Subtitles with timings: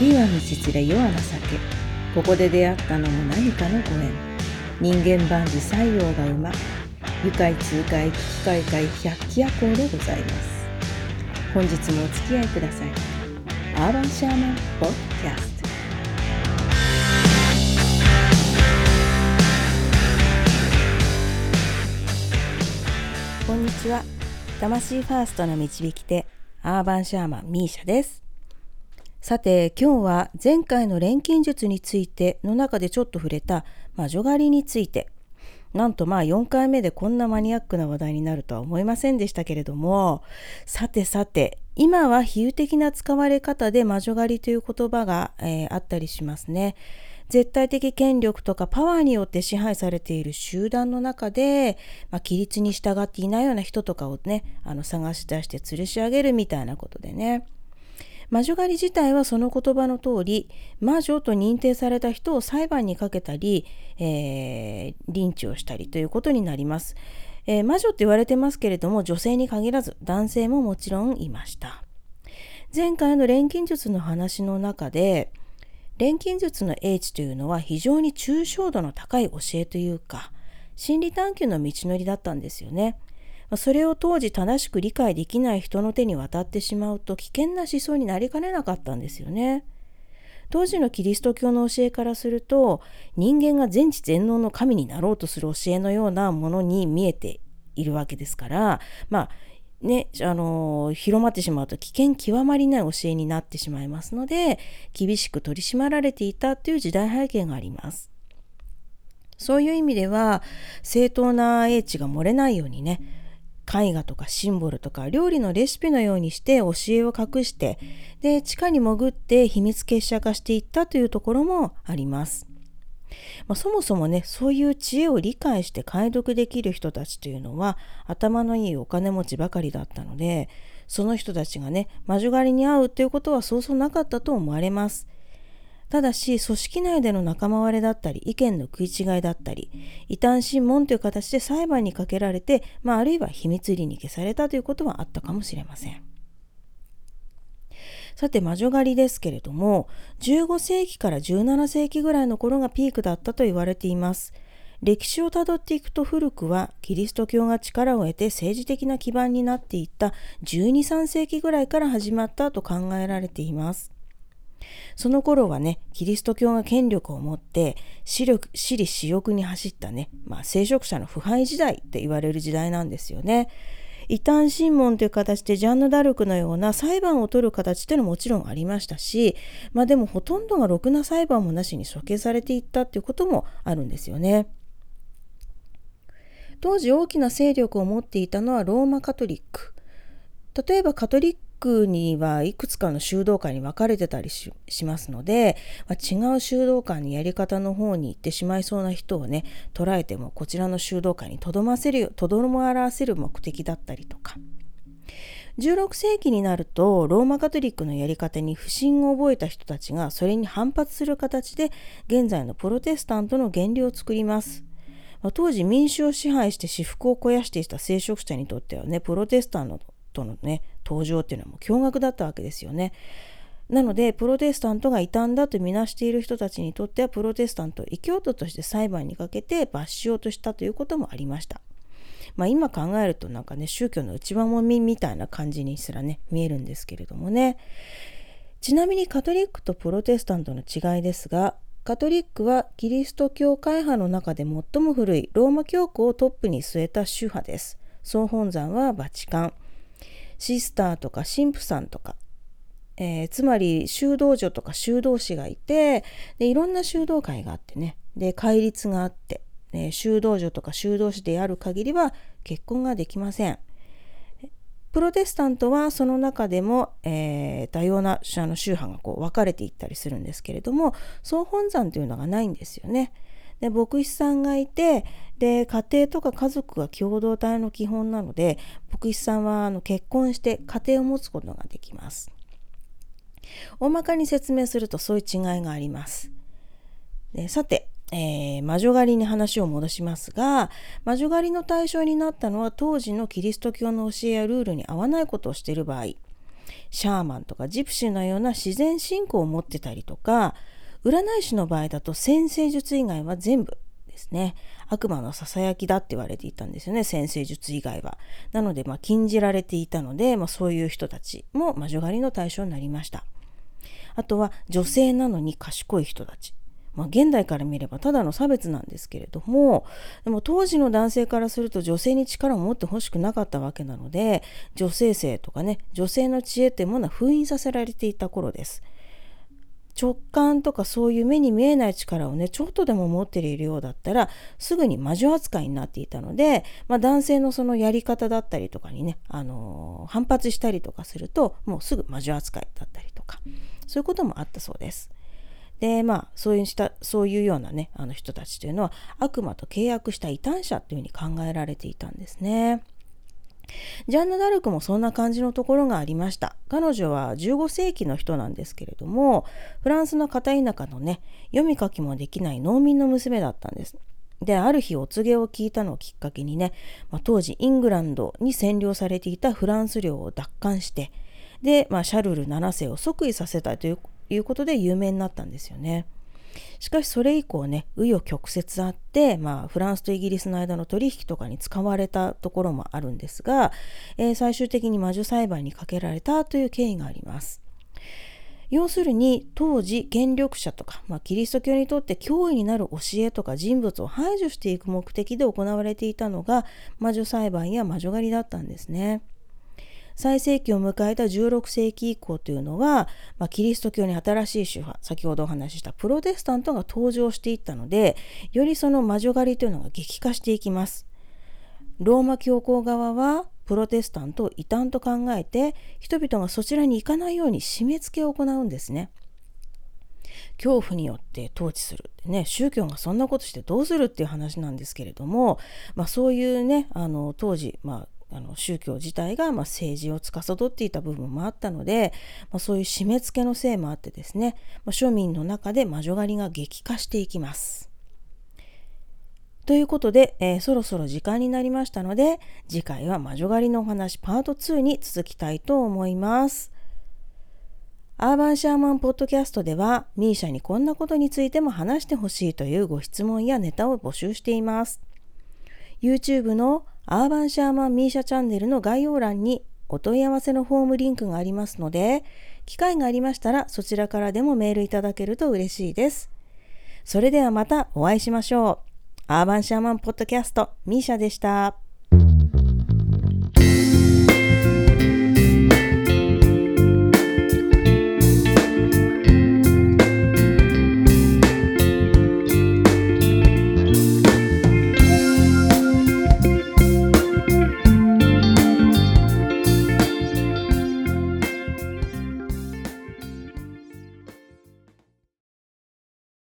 [0.00, 0.30] 旅は道
[0.72, 1.58] 連れ世は情け
[2.14, 4.10] ここで出会ったのも何かのご縁。
[4.80, 6.50] 人間万事西洋が馬
[7.22, 10.66] 愉快痛快危機快快百鬼夜行でございます。
[11.52, 12.88] 本日もお付き合いください。
[13.76, 15.68] アーバンシャーマンポッドキャスト
[23.46, 24.02] こんにちは。
[24.60, 26.26] 魂ファーストの導き手
[26.62, 28.19] アーバンシャーマンミーシャです。
[29.20, 35.08] さて今日は前回の錬金術についての中でちょっと触れた魔女狩りについて。
[35.72, 40.22] なんとまあ4回目でこんなマニアックな話題になるとは思いませんでしたけれども。
[40.66, 46.74] さてさて今は比喩的な使われ方で魔女狩りという言葉が、えー、あったりしますね。
[47.28, 51.78] 絶対的権力とかパワーによって支配されている集団の中で、
[52.10, 57.46] まあ、規律に従っていないような人とかをねあの探し出して吊るし上げるみたいなことでね。
[58.30, 60.48] 魔女狩り自体はその言葉の通り
[60.80, 63.66] 魔女と認定された人を裁判にかけたり、
[63.98, 66.94] えー、リンチをしたりということになります、
[67.46, 71.82] えー、魔女って言われてますけれども女性に限らず男性ももちろんいました
[72.74, 75.32] 前回の錬金術の話の中で
[75.98, 80.32] 錬金術の英知というのは非常に抽象度の高い教えというか
[80.76, 82.96] 心理探求の道のりだったんですよね。
[83.56, 89.64] それを当時正しく理解できない人の手に渡ってしまうと危険な思想になりかねなかったんですよね。
[90.50, 92.80] 当時のキリスト教の教えからすると
[93.16, 97.40] 人間が全知全能の神になろうとする教えのようなものに見えて
[97.76, 99.30] いるわけですからまあ
[99.80, 104.58] ね、あの広まってしまうと危険極まりない教えになってしまいますので
[104.92, 108.10] 厳しく取り締まられていたという時代背景があります。
[109.38, 110.42] そういう意味では
[110.82, 113.00] 正当な英知が漏れないようにね
[113.72, 117.78] 絵画とかシンボルとか料理のレシピのようにして教えを隠して
[118.20, 122.46] で地下に潜って秘密結社化していったというところもあります。
[123.48, 127.76] まあ、そもそもねそういう知恵を理解して解読できる人たちというのは
[128.06, 130.48] 頭のいいお金持ちばかりだったので
[130.86, 135.06] その人たちがね魔女狩りに遭うということはそうそうなかったと思われます。
[135.90, 139.70] ただし組織内での仲間割れだったり意見の食い違いだったり
[140.08, 146.02] 異端審問という形で裁判にかけられて、まあ、あるいは秘密裏に消されたということはあったかもしれません。
[148.14, 149.88] さて魔女狩りですけれども
[150.20, 154.32] 15世紀から17世紀ぐらいの頃がピークだったと言われています。
[154.82, 160.14] 歴史をたどっていくと古くはキリスト教が力を得て政治的な基盤になっていった
[160.44, 163.92] 12、3世紀ぐらいから始まったと考えられています。
[164.96, 173.48] その頃はね、キリスト教が権力を持って私力、私利私欲に走ったね、まあ、聖職者の腐敗時代って言われる時代なんですよね。
[174.08, 179.36] 異端審問という形でジャンヌ・ダルクのような裁判を取る形っていうのももちろんありましたし、
[179.72, 184.48] まあでもほとんどがろくな裁判もなしに処刑されていったっていうこともあるんですよね。
[186.60, 189.74] 当時大きな勢力を持っていたのはローマカトリック。
[190.54, 194.52] 例えばカトリッ区にはいくつかの修道会に分かれてたりし
[194.84, 195.56] ますので、
[195.86, 199.44] まあ、違う修道会のやり方の方に行ってしまいそうな人をね
[199.74, 204.36] 捉えてもこちらの修道会にとどませるとどまらせる目的だったりとか
[205.58, 211.70] 16世紀になるとローマカトリックのやり方に不信を覚えた人たちがそれに反発する形で
[212.06, 214.64] 現在のプロテスタントの原理を作ります。
[215.34, 219.80] 当時民主を支配して私腹を肥やしていた聖職者にとってはねプロテスタント
[220.24, 222.92] のね登場っていうのはもう驚愕だったわけですよね。
[223.68, 231.60] なのでプロテスタントが異端だとみなしている人たちにとってはプロテスタントを異教徒として裁判にかけて罰しようとしたということもありました。
[232.36, 237.56] まあ、今考えるとなんかね宗教の内輪もみみたいな感じにすらね見えるんですけれどもね
[238.60, 247.78] ちなみにカトリックとプロテスタントの違いですがカトリックはキリスト教会派の中で最も古いローマ教皇をトップに据えた宗派です。
[248.02, 249.52] 総本山はバチカン。
[250.40, 252.16] シスターとか神父さんとか、
[252.96, 256.02] えー、つまり修道女とか修道士がいて
[256.38, 259.42] でいろんな修道会があってねで戒律があって、
[259.72, 263.58] ね、修道女とか修道士である限りは結婚ができません。
[264.92, 273.12] プロテスタントはその中でも、えー、多様なあの宗派がこう分かれていったりするんですけれども総本山というのがないんですよね。
[273.60, 275.04] で牧師さんがいて
[275.38, 278.58] で家庭とか家族が共同体の基本なので
[278.90, 282.30] 牧師さんはあの結婚して家庭を持つことができます。
[283.80, 286.30] 大まかに説明するとそういう違いがあります。
[287.34, 290.70] でさて、えー、魔女狩りに話を戻しますが
[291.04, 296.06] 魔女狩りの対象になったのは当時のキリスト教の教えやルールに合わないことをしている場合
[296.90, 300.54] シャーマンとかジプシーのような自然信仰を持ってたりとか
[301.04, 304.54] 占い師の場合だと先生術以外は全部ですね
[304.88, 308.18] 悪魔のささやきだって言われていたんですよね先生術以外は。
[308.52, 313.24] なので、まあ、禁じられていたので、まあ、そういう人たちも魔女狩りの対象になりました。
[314.16, 316.54] あとは女性なのに賢い人たち。
[316.94, 319.86] まあ、現代から見ればただの差別なんですけれども
[320.24, 324.42] でも当時の男性からすると女性に力を持ってほしくなかったわけなので
[324.74, 328.82] 女性性とかね女性の知恵というものは封印させられていた頃です。
[330.00, 343.40] 直感とかそういう目に見えない力をねちょっとでも持っているようだったらすぐに魔女扱いになっていたので、まあ、男性のそのやり方だったりとかにね、あのー、反発したりとかするともうすぐ魔女扱いだったりとか
[343.86, 345.10] そういうこともあったそうです。
[345.80, 352.82] でまあそういうしたそういうようなねあの人たちというのは悪魔と契約した異端者というふうに考えられていたんですね。
[354.08, 356.56] ジャンヌ・ダルクもそんな感じのところがありました。
[356.68, 359.44] 彼女は15世紀の人なんですけれども、
[359.82, 361.20] フランスの片田舎のね、
[361.50, 363.96] 読み書きもできない農民の娘だったんです。
[364.42, 366.72] で、ある日お告げを聞いたのをきっかけにね、
[367.10, 371.12] まあ、当時イングランドに占領されていたフランス領を奪還して、
[371.62, 376.06] で、まあ、シャルル7世を即位させたということで有名になったんですよね。
[376.78, 383.72] しかしそれ以降ね紆余曲折あって、まあ、フランスとイギリスの間の取引とかに使われたところもあるんですが、
[384.16, 387.60] えー、最終的に魔女裁判にかけられたという経緯があります。
[388.70, 396.64] 要するに当時権力者とか、まあ、キリスト教にとって脅威になる教えとか人物を排除していく目的で行われていたのが
[397.00, 399.22] 魔女裁判や魔女狩りだったんですね。
[400.20, 403.08] 最盛期を迎えた16世紀以降というのは、
[403.38, 408.18] まあ、キリスト教に新しい宗派先ほどお話ししたプロテスタントが登場していったので
[408.52, 411.06] よりその魔女狩りというのが激化していきます。
[412.00, 419.10] ローマ教皇側はプロテスタントを異端と考えて人々がそちらに行かないように締め付けを行うんですね。
[420.58, 425.58] 恐怖によって統治するってね宗教がそんなことしてどうするっていう話なんですけれども、
[425.94, 432.12] まあ、そういうねあの当時、まあ、あの宗教自体がま政治を司っていた部分もあったので、
[432.50, 437.90] まあ、そういう締め付けのせいもあってですね、まあ、庶民の中で魔女狩りが激化していきます。
[439.66, 446.72] ということで、えー、そろそろ時間になりましたので次回は魔女狩りのお話パート2に続きたいと思います。
[448.22, 455.00] アーバンシャーマンポッドキャストでは misia にこんなことについても話してほしいというご質問やネタを募集しています。
[456.02, 462.22] YouTube のアーバンシャーマンミーシャチャンネルの概要欄にお問い合わせのフォームリンクがありますので、
[462.66, 466.30] 機会がありましたらそちらからでもメールいただけると嬉しいです。
[467.04, 468.78] それではまたお会いしましょ
[469.18, 469.22] う。
[469.26, 471.74] アーバンシャーマンポッドキャストミーシャでした。